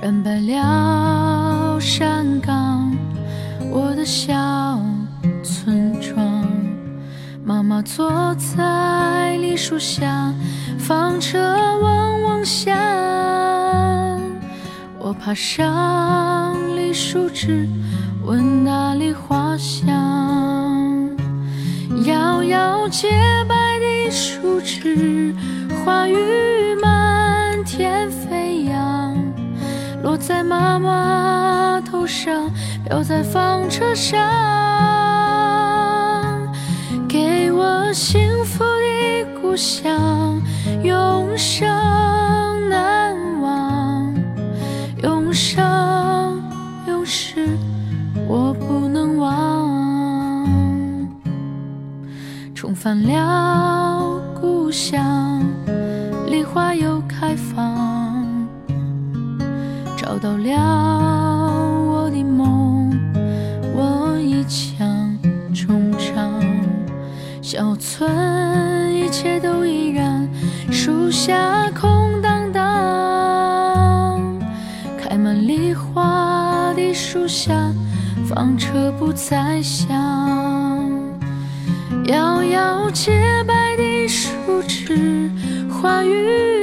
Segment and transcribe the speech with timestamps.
[0.00, 2.90] 染白了山岗，
[3.70, 4.80] 我的小
[5.42, 6.42] 村庄。
[7.44, 10.32] 妈妈坐在梨树下，
[10.78, 11.38] 纺车
[11.80, 12.74] 嗡嗡响。
[14.98, 17.68] 我爬上梨树枝，
[18.24, 21.10] 闻那梨花香。
[22.06, 23.10] 摇摇洁
[23.46, 25.34] 白的树枝，
[25.84, 26.16] 花雨
[26.80, 28.19] 满天飞，
[30.50, 32.50] 妈妈头上，
[32.84, 34.18] 飘在纺车上，
[37.08, 40.42] 给我幸福的故乡，
[40.82, 41.68] 永生
[42.68, 44.12] 难忘，
[45.04, 46.42] 永生
[46.88, 47.48] 永世，
[48.26, 49.70] 我不能忘。
[52.56, 55.44] 重返了故乡，
[56.26, 57.99] 梨花又开放，
[60.10, 60.52] 找到了
[61.86, 62.90] 我的梦，
[63.72, 65.16] 我一腔
[65.54, 66.32] 衷肠。
[67.40, 70.28] 小村一切都依然，
[70.68, 74.20] 树下空荡荡，
[74.98, 77.72] 开满梨花的树下，
[78.26, 79.88] 纺车不再响。
[82.06, 84.28] 摇摇洁白的树
[84.66, 85.30] 枝，
[85.70, 86.59] 花雨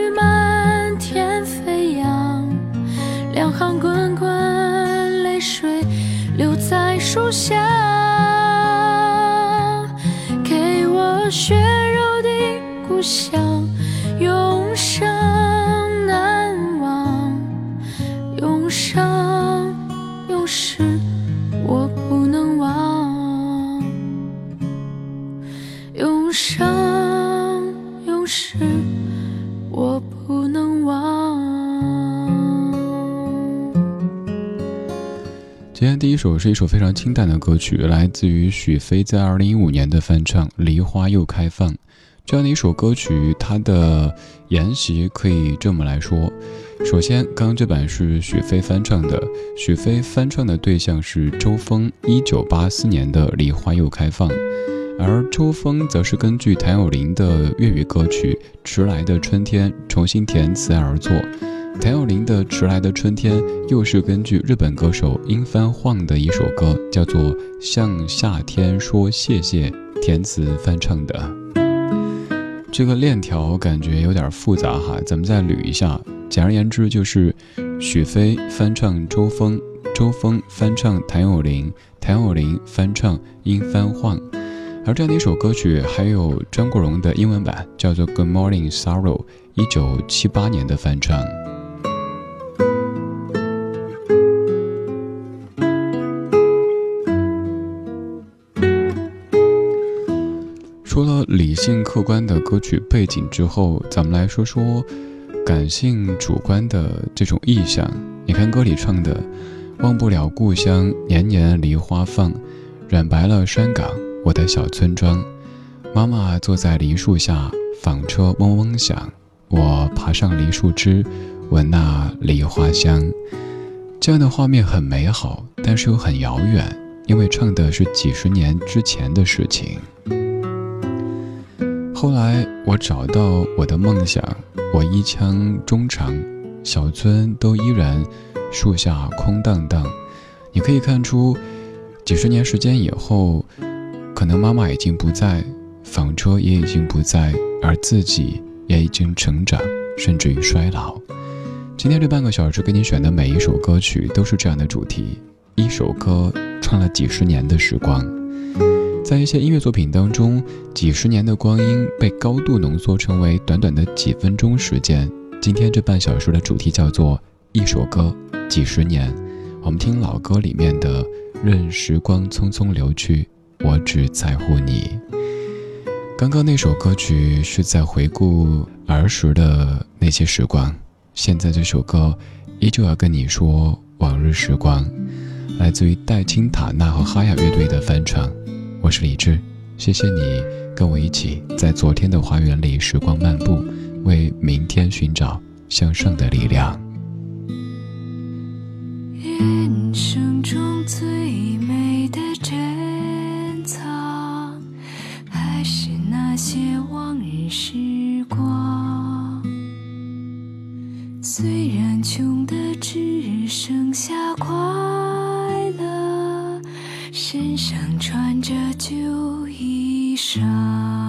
[3.38, 5.84] 两行滚滚泪水
[6.36, 7.54] 流在树下，
[10.44, 12.30] 给我血肉的
[12.88, 13.64] 故乡，
[14.20, 15.06] 永生
[16.08, 17.40] 难忘，
[18.38, 19.72] 永生
[20.30, 21.00] 永世，
[21.64, 23.84] 我不能忘。
[25.94, 27.72] 永生
[28.08, 28.58] 永世，
[35.88, 41.72] 今天第一首是一首非常清淡的歌曲，来自于许飞在二零一五年的翻唱《梨花又开放》。
[42.26, 44.14] 这样的一首歌曲，它的
[44.50, 46.30] 沿袭可以这么来说：
[46.84, 49.18] 首先，刚刚这版是许飞翻唱的，
[49.58, 54.28] 许飞翻唱的对象是周峰一九八四年的《梨花又开放》。
[55.00, 61.14] 而周峰则是根据谭咏麟的粤语歌曲《迟来的春天》重新填词而作，
[61.80, 63.40] 谭咏麟的《迟来的春天》
[63.70, 67.22] 又是根据日本歌手樱番晃的一首歌，叫做
[67.62, 69.70] 《向夏天说谢谢》
[70.02, 71.32] 填词翻唱的。
[72.72, 76.00] 这个链条感觉有点复杂哈，咱们再捋一下。
[76.30, 77.34] 简而言之，就是
[77.80, 79.60] 许飞翻唱周峰，
[79.96, 81.72] 周峰翻唱谭咏麟，
[82.02, 84.20] 谭咏麟翻唱樱番晃。
[84.86, 89.20] 而这样的一首歌曲，还有张国荣的英文版，叫做《Good Morning Sorrow》，
[89.54, 91.22] 一九七八年的翻唱。
[101.68, 104.82] 性客观的歌曲背景之后，咱们来说说
[105.46, 107.86] 感性主观的这种意象。
[108.26, 109.22] 你看歌里唱的
[109.84, 112.32] ：“忘不了故乡，年年梨花放，
[112.88, 113.92] 染白了山岗。”
[114.24, 115.22] 我的小村庄，
[115.94, 117.52] 妈妈坐在梨树下，
[117.82, 119.12] 纺车嗡嗡响。
[119.50, 121.06] 我爬上梨树枝，
[121.50, 123.12] 闻那梨花香。
[124.00, 126.64] 这样的画面很美好，但是又很遥远，
[127.08, 129.78] 因为唱的是几十年之前的事情。
[132.00, 134.24] 后来我找到我的梦想，
[134.72, 136.16] 我一腔衷肠，
[136.64, 138.06] 小村都依然，
[138.52, 139.84] 树下空荡荡。
[140.52, 141.36] 你可以看出，
[142.06, 143.44] 几十年时间以后。
[144.14, 145.44] 可能妈妈已经不在，
[145.84, 147.34] 纺车也已经不在，
[147.64, 149.60] 而自己也已经成长，
[149.98, 151.02] 甚至于衰老。
[151.78, 155.20] 今天这半个小时给你选的每一首歌曲都是这样的主题，
[155.56, 156.32] 一首歌
[156.62, 158.17] 唱了几十年的时光。
[159.08, 160.44] 在一些音乐作品当中，
[160.74, 165.10] 几十年的光阴被高度浓缩成为短短的几分钟时间。
[165.40, 167.18] 今天这半小时的主题叫做
[167.54, 168.14] 一首歌
[168.50, 169.16] 几十年。
[169.62, 171.02] 我们听老歌里面的
[171.42, 173.26] 《任时光匆匆流去》。
[173.66, 175.00] 我只在乎你。
[176.18, 180.76] 刚刚那首歌曲是在回顾儿时的那些时光，
[181.14, 182.14] 现在这首歌
[182.60, 184.86] 依旧要跟你说往日时光，
[185.60, 188.30] 来自于戴青塔纳和哈雅乐队的翻唱。
[188.88, 189.38] 我是李志，
[189.76, 190.42] 谢谢你
[190.74, 193.62] 跟我一起在昨天的花园里时光漫步，
[194.06, 196.80] 为明天寻找向上的力量。
[220.48, 221.07] 啊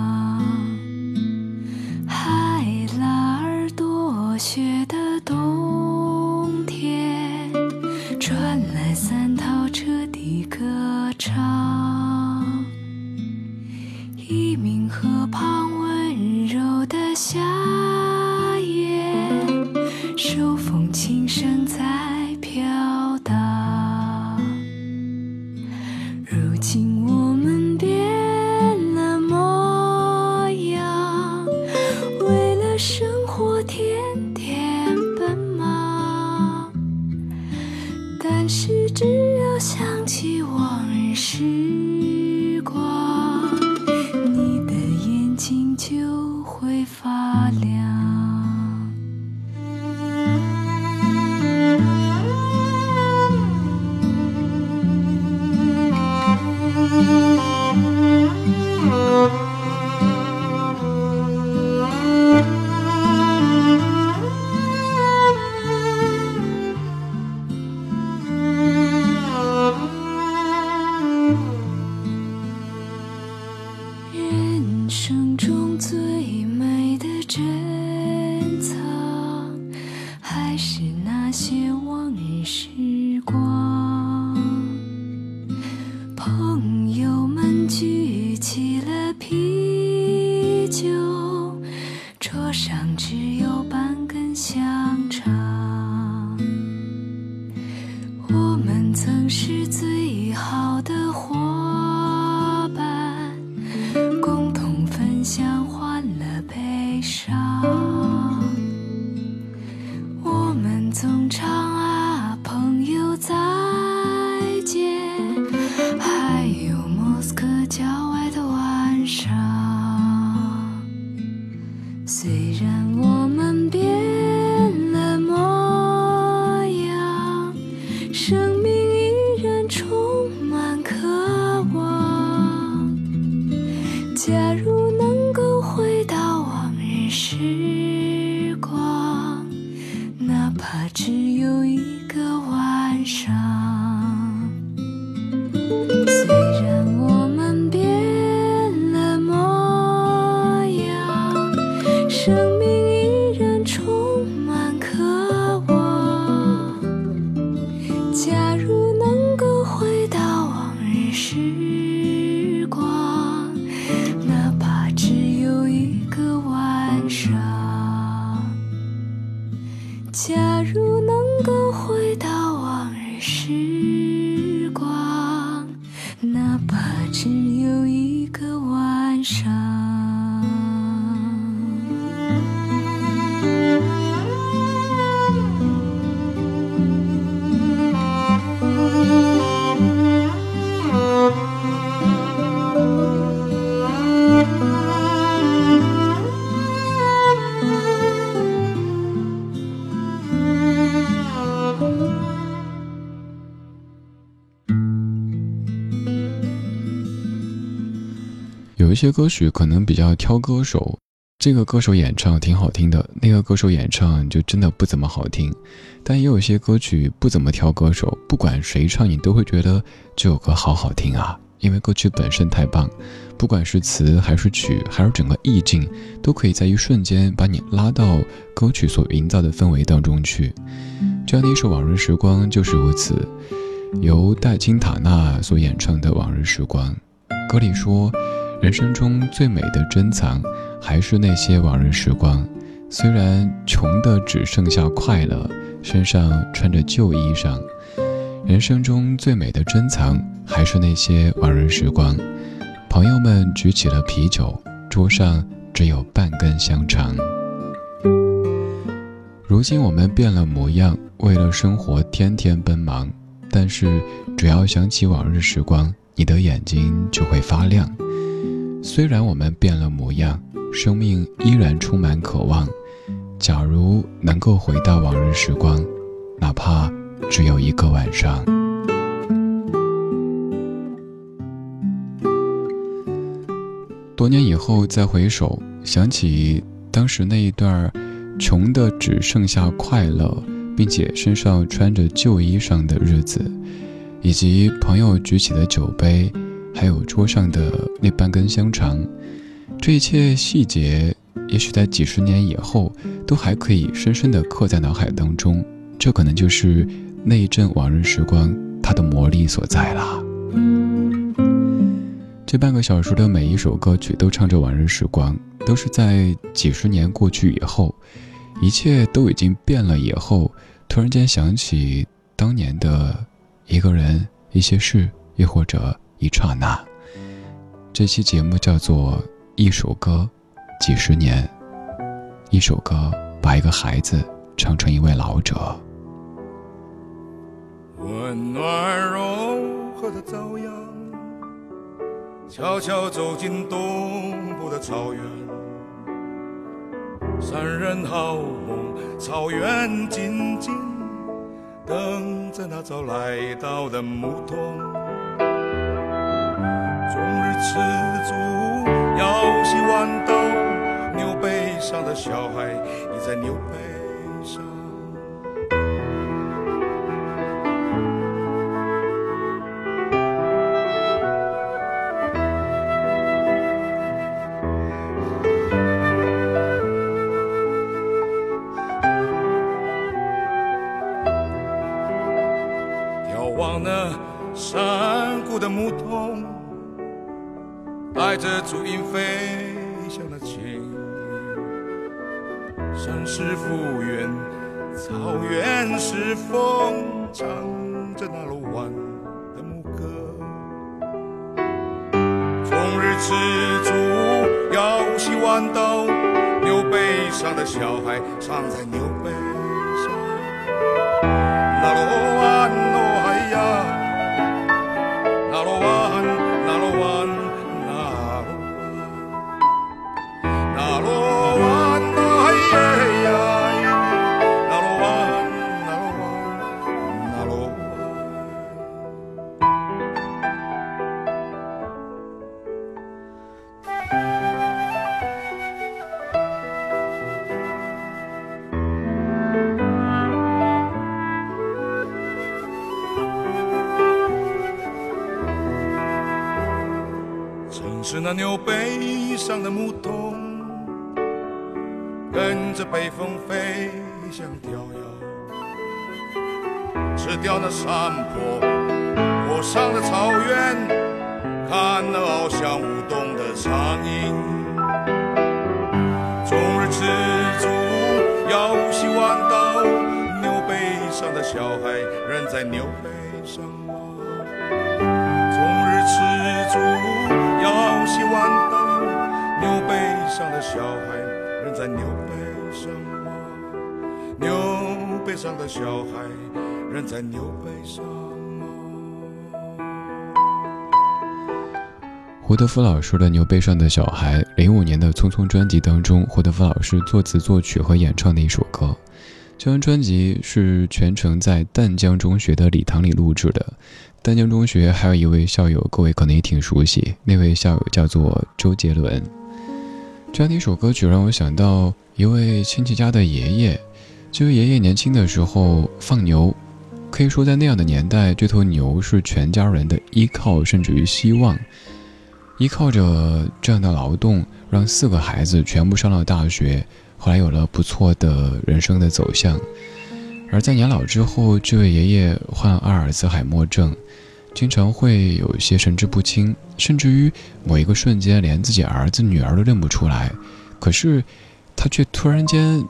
[99.29, 101.38] 是最好的伙
[208.99, 210.99] 些歌曲可能比较挑歌手，
[211.39, 215.55] 这个歌手演唱挺好听的，那个歌手演唱就真的不怎么好听。
[216.03, 219.81] 但也有一些歌曲不怎么挑歌手，不管谁唱，你都会觉得
[220.17, 222.91] 这首歌好好听啊，因为歌曲本身太棒，
[223.37, 225.89] 不管是词还是曲，还是整个意境，
[226.21, 228.19] 都可以在一瞬间把你拉到
[228.53, 230.53] 歌曲所营造的氛围当中去。
[231.25, 233.15] 这样的一首《往日时光》就是如此，
[234.01, 236.93] 由戴青塔纳所演唱的《往日时光》，
[237.49, 238.11] 歌里说。
[238.61, 240.43] 人生中最美的珍藏，
[240.83, 242.45] 还是那些往日时光。
[242.91, 245.49] 虽然穷的只剩下快乐，
[245.81, 247.57] 身上穿着旧衣裳。
[248.45, 252.17] 人生中最美的珍藏，还是那些往日时光。
[252.91, 254.61] 朋友们举起了啤酒，
[254.91, 257.15] 桌上只有半根香肠。
[259.47, 263.09] 如今我们变了模样，为了生活天天奔忙。
[263.51, 264.01] 但是，
[264.37, 267.89] 只要想起往日时光，你的眼睛就会发亮。
[268.83, 270.41] 虽然我们变了模样，
[270.73, 272.67] 生命依然充满渴望。
[273.39, 275.85] 假如能够回到往日时光，
[276.39, 276.93] 哪怕
[277.31, 278.45] 只有一个晚上。
[284.17, 287.93] 多年以后再回首，想起当时那一段
[288.39, 290.43] 穷的只剩下快乐。
[290.79, 293.45] 并且身上穿着旧衣裳的日子，
[294.23, 296.33] 以及朋友举起的酒杯，
[296.79, 299.05] 还有桌上的那半根香肠，
[299.81, 301.13] 这一切细节，
[301.49, 302.93] 也许在几十年以后，
[303.27, 305.65] 都还可以深深地刻在脑海当中。
[305.99, 306.87] 这可能就是
[307.25, 310.23] 那一阵往日时光它的魔力所在啦。
[312.47, 317.93] 这半个小时的每一首歌曲都唱着往日时光，都是在几十年过去以后。
[318.63, 320.53] 一切都已经变了以后，
[320.89, 322.07] 突然间想起
[322.37, 323.27] 当年的
[323.67, 326.79] 一个人、一些事，又或者一刹那。
[327.93, 329.13] 这期节目叫做
[329.57, 330.29] 《一首歌，
[330.81, 331.43] 几十年》。
[332.51, 333.11] 一首歌
[333.43, 334.23] 把一个孩子
[334.57, 335.77] 唱成一位老者。
[337.99, 339.61] 温暖柔
[339.95, 340.73] 和的朝阳，
[342.49, 345.23] 悄悄走进东部的草原。
[347.41, 350.75] 山人好梦，草原静静
[351.87, 354.98] 等着那早来到的牧童。
[357.69, 357.75] 吃
[358.25, 358.33] 足，
[359.19, 360.33] 腰膝豌豆，
[361.15, 363.77] 牛背上的小孩倚在牛背
[364.43, 364.63] 上。
[383.31, 384.09] 眺望那
[384.55, 386.47] 山谷的牧童。
[388.15, 389.21] 带着足音飞
[390.09, 390.83] 翔的琴，
[392.95, 394.29] 山是复原，
[394.97, 397.47] 草原是风，唱
[398.17, 398.91] 着那鲁湾
[399.57, 400.05] 的牧歌。
[402.65, 403.33] 终日吃
[403.85, 403.95] 足，
[404.75, 406.07] 腰系豌豆，
[406.63, 409.31] 牛背上的小孩藏在牛背
[448.31, 450.35] 那牛背上的牧童，
[452.31, 453.91] 跟着北风飞
[454.31, 455.01] 向迢遥，
[457.17, 458.61] 吃掉那山坡，
[459.47, 460.77] 坡上的草原，
[461.71, 464.37] 看那翱翔舞动的苍鹰。
[466.45, 467.07] 终日吃
[467.59, 467.67] 足，
[468.51, 469.85] 腰系豌豆，
[470.43, 470.77] 牛背
[471.11, 473.09] 上的小孩仍在牛背
[473.43, 473.65] 上
[480.71, 481.17] 小孩
[481.65, 481.97] 仍在牛
[482.27, 482.35] 背
[482.77, 482.93] 上
[483.25, 483.33] 吗？
[484.39, 484.55] 牛
[485.25, 486.13] 背上的小孩
[486.93, 488.67] 仍在牛背上吗？
[492.43, 498.95] 胡德夫老师的《牛背上的小孩》，零五年的《匆匆》专辑当中，胡德夫老师作词作曲和演唱的一首歌。
[499.57, 503.73] 这张专辑是全程在淡江中学的礼堂里录制的。
[504.21, 509.23] 丹江中学还有一位校友，各位可能也挺熟悉，那位校友叫做周杰伦。
[510.33, 513.81] 这样的一首歌曲让我想到一位亲戚家的爷爷，
[514.31, 516.55] 这位爷爷年轻的时候放牛，
[517.11, 521.59] 可以说在那样的年代，这头牛是全家人的依靠，甚至于希望。
[522.59, 529.59] 依靠着这样的劳动，让四个孩子全部上了大学，后来有了不错的人生的走向。
[530.51, 533.95] 而在年老之后，这位爷爷患阿尔茨海默症。
[534.59, 537.33] 经常会有一些神志不清，甚至于
[537.65, 540.33] 某一个瞬间连自己儿子女儿都认不出来。
[540.81, 541.23] 可是，
[541.77, 542.85] 他却突然间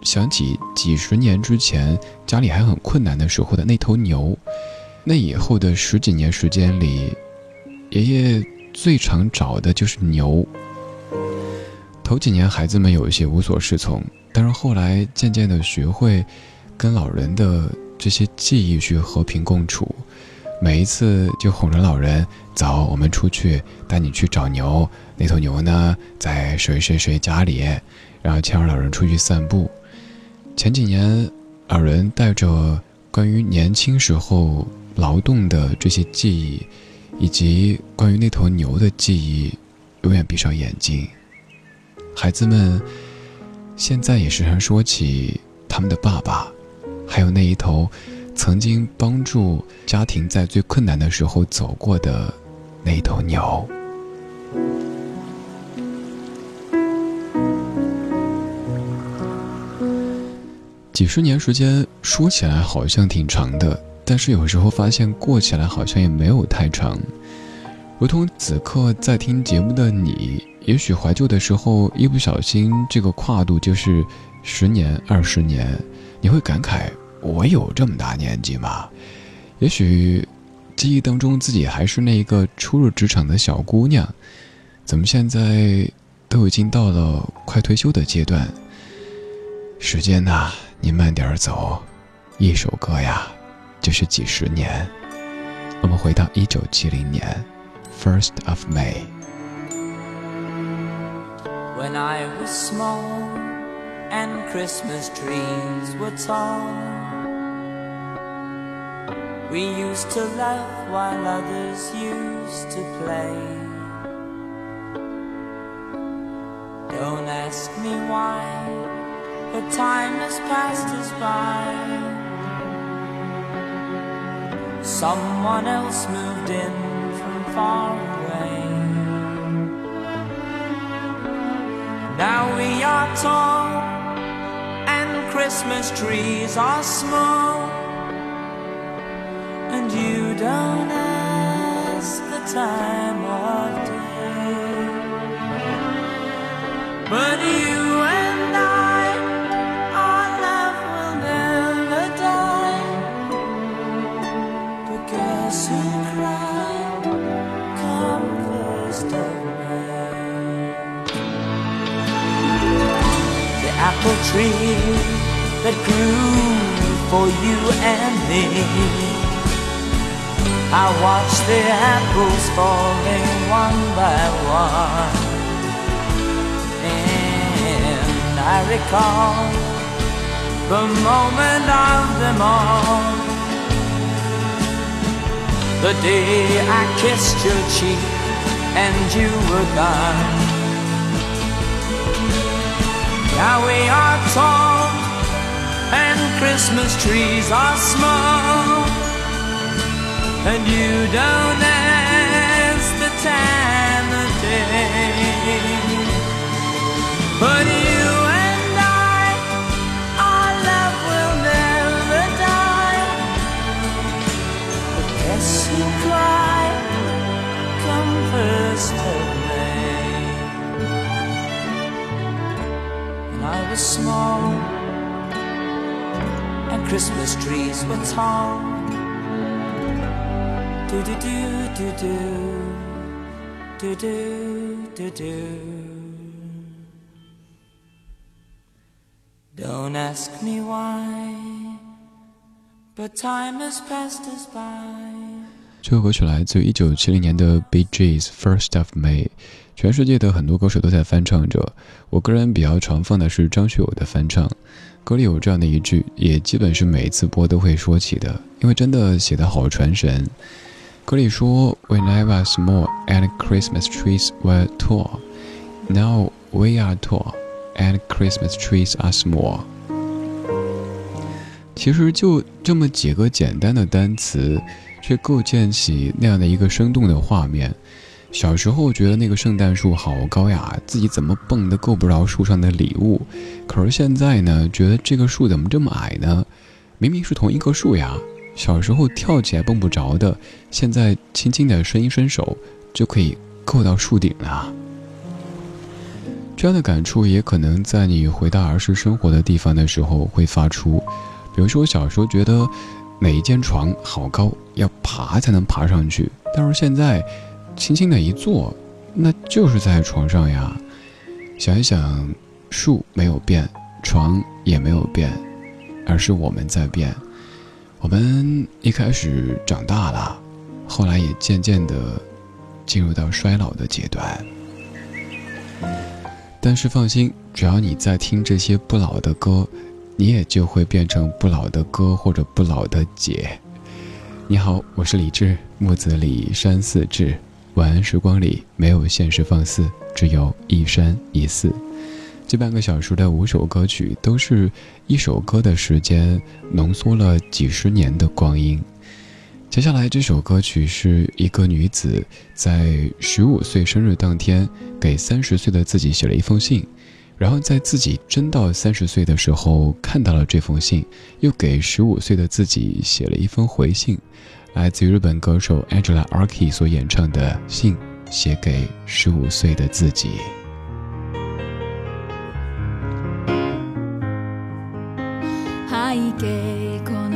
[0.00, 4.34] 想起几十年之前家里还很困难的时候的那头牛。
[5.04, 7.12] 那以后的十几年时间里，
[7.90, 10.42] 爷爷最常找的就是牛。
[12.02, 16.24] 头几年孩子们有一些无所适从，但是后来渐渐的学会
[16.78, 19.94] 跟老人的这些记忆去和平共处。
[20.62, 27.64] 每一次就哄着老人走，我们出去带你去找牛，那头牛呢在谁谁谁家里，
[28.20, 29.70] 然后牵着老人出去散步。
[30.56, 31.30] 前几年，
[31.68, 32.78] 老人带着
[33.10, 36.66] 关于年轻时候劳动的这些记忆，
[37.18, 39.54] 以及关于那头牛的记忆，
[40.02, 41.08] 永远闭上眼睛。
[42.14, 42.78] 孩子们
[43.76, 46.46] 现在也时常说起他们的爸爸，
[47.08, 47.90] 还有那一头。
[48.42, 52.32] 曾经帮助家庭在最困难的时候走过的
[52.82, 53.68] 那头牛。
[60.90, 66.98] 几十年时间说起来好像挺长的，但是有时候发现过起来好像也没有太长。
[67.98, 74.02] 如同此刻在听节目的你，也许怀旧的时候一不小心，这个跨度就是
[74.42, 75.78] 十年、二十年，
[76.22, 76.90] 你会感慨。
[77.20, 78.88] 我有这么大年纪吗？
[79.58, 80.26] 也许
[80.74, 84.08] 记忆当中自己还是那一个初入职场的小姑娘，
[84.84, 85.86] 怎么现在
[86.28, 88.48] 都已经到了快退休的阶段？
[89.78, 90.50] 时间呐，
[90.80, 91.82] 你慢点走，
[92.38, 93.26] 一首歌呀，
[93.80, 94.88] 就是几十年。
[95.82, 97.44] 我们回到一九七零年
[98.02, 98.96] ，First of May。
[101.78, 103.00] When I was small
[104.10, 107.09] and Christmas trees were tall.
[109.50, 113.34] We used to laugh while others used to play.
[116.96, 118.46] Don't ask me why,
[119.52, 121.66] but time has passed us by.
[124.84, 126.72] Someone else moved in
[127.18, 128.62] from far away.
[132.16, 133.82] Now we are tall,
[134.86, 137.69] and Christmas trees are small
[139.72, 144.50] and you don't ask the time of day.
[147.08, 147.82] But you
[148.22, 149.02] and I,
[150.04, 152.88] our love will never die.
[154.86, 157.04] But guess who cried?
[157.82, 160.74] Come first of May.
[163.62, 164.74] The apple tree
[165.64, 166.70] that grew
[167.10, 167.58] for you
[167.92, 169.09] and me
[170.72, 175.14] I watch the apples falling one by one.
[176.86, 179.50] And I recall
[180.70, 183.02] the moment of them all.
[185.82, 187.98] The day I kissed your cheek
[188.78, 190.30] and you were gone.
[193.34, 194.86] Now we are tall
[195.90, 198.79] and Christmas trees are small
[200.46, 205.20] and you don't ask the time of day.
[207.38, 208.06] But you
[208.44, 209.36] and I,
[210.28, 213.04] our love will never die.
[214.94, 216.78] But guess who cried
[217.84, 220.24] come first of May?
[223.30, 224.40] When I was small
[226.72, 228.79] and Christmas trees were tall
[230.90, 231.02] 这首
[246.02, 249.28] 歌曲来自一九七零年的 B.G.'s First of May，
[249.76, 251.72] 全世界的很多歌手都在翻唱着。
[252.08, 254.50] 我个人比较常放的是张学友的翻唱。
[255.04, 260.28] 歌里有这样的一句，也基本是每一次播都会说起的，因为真的写得好传神。
[261.10, 265.18] 歌里说：“When I was small and Christmas trees were tall,
[265.88, 267.34] now we are tall
[267.74, 269.62] and Christmas trees are small。”
[271.74, 274.62] 其实就这么几个简单的单词，
[275.02, 277.74] 却构建起那样的一个生动的画面。
[278.30, 283.20] 小时候觉得那个圣诞树好高呀，自己怎么蹦都够不着树上的礼物。
[283.66, 286.46] 可是现在呢，觉得这个树怎么这么矮呢？
[286.98, 288.16] 明明是同一棵树呀。
[288.54, 290.36] 小时候跳起来蹦不着的，
[290.70, 292.56] 现在轻轻的伸一伸手，
[292.92, 294.72] 就可以够到树顶了。
[296.56, 301.02] 这样的感触也可能在你回到儿时生活的地方的时候会发出。
[301.56, 302.68] 比如说，小时候觉得
[303.18, 307.24] 哪一间床好高，要爬才能爬上去，但是现在
[307.76, 308.74] 轻轻的一坐，
[309.14, 310.76] 那就是在床上呀。
[311.58, 312.28] 想一想，
[312.68, 313.68] 树没有变，
[314.02, 315.32] 床也没有变，
[316.06, 317.14] 而是我们在变。
[318.00, 320.40] 我们一开始长大了，
[320.88, 322.20] 后来也渐渐的
[322.86, 324.42] 进入到衰老的阶段。
[326.62, 329.68] 但是放心，只要你在听这些不老的歌，
[330.16, 333.58] 你也就会变成不老的歌或者不老的姐。
[334.48, 337.36] 你好，我是李志，木子李山寺志。
[337.74, 341.70] 晚安时光里没有现实放肆，只有一山一寺。
[342.50, 344.68] 这半个小时的五首歌曲，都是
[345.06, 348.82] 一首歌的时间浓缩了几十年的光阴。
[349.68, 354.68] 接下来这首歌曲是一个女子在十五岁生日当天
[355.00, 356.84] 给三十岁的自己写了一封信，
[357.38, 361.06] 然后在自己真到三十岁的时候看到了这封信，
[361.38, 364.18] 又给十五岁的自己写了一封回信，
[364.74, 367.96] 来自于日本歌手 Angela Arki 所演唱的信，
[368.28, 370.30] 写给十五岁的自己。
[376.10, 377.29] Anh.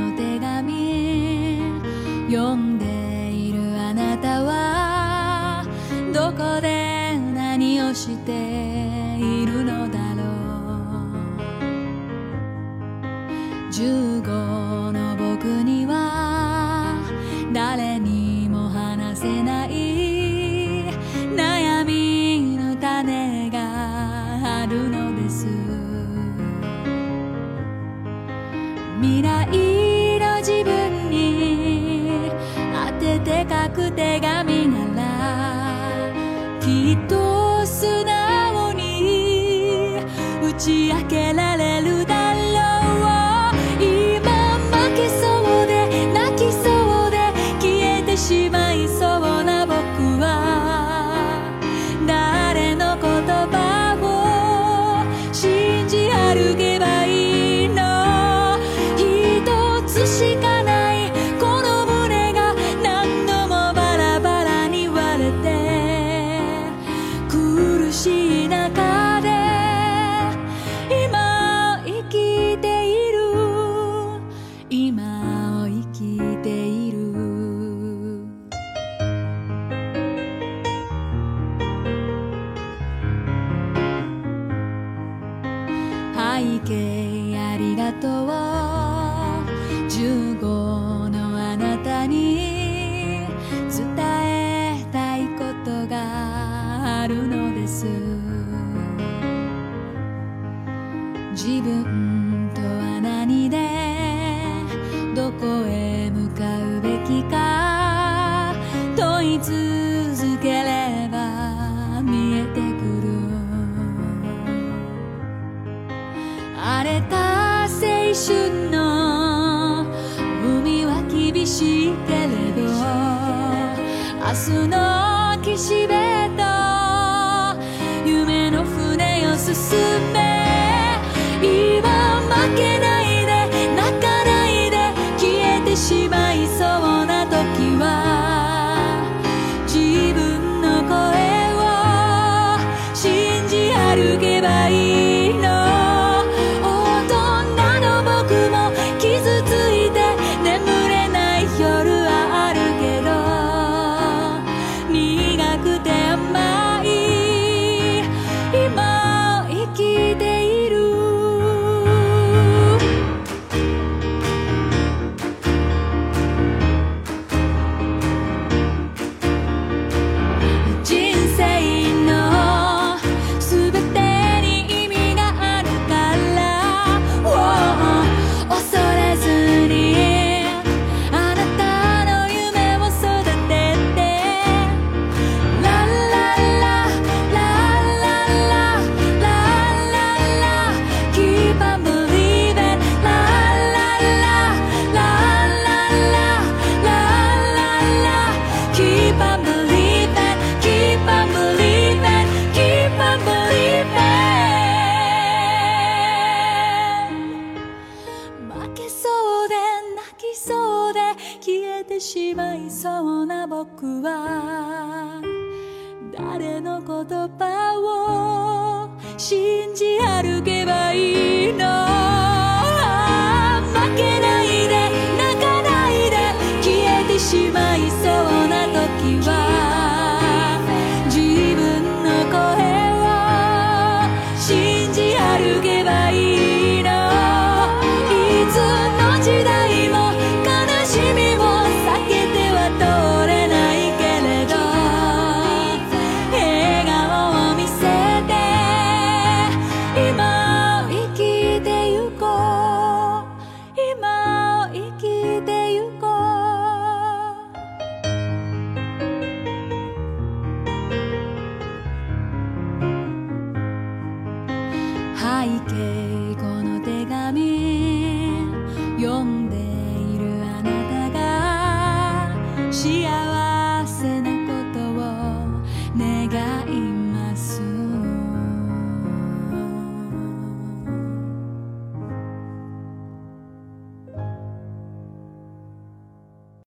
[144.18, 144.83] けばいい
[219.24, 221.33] 信じ歩けばいい。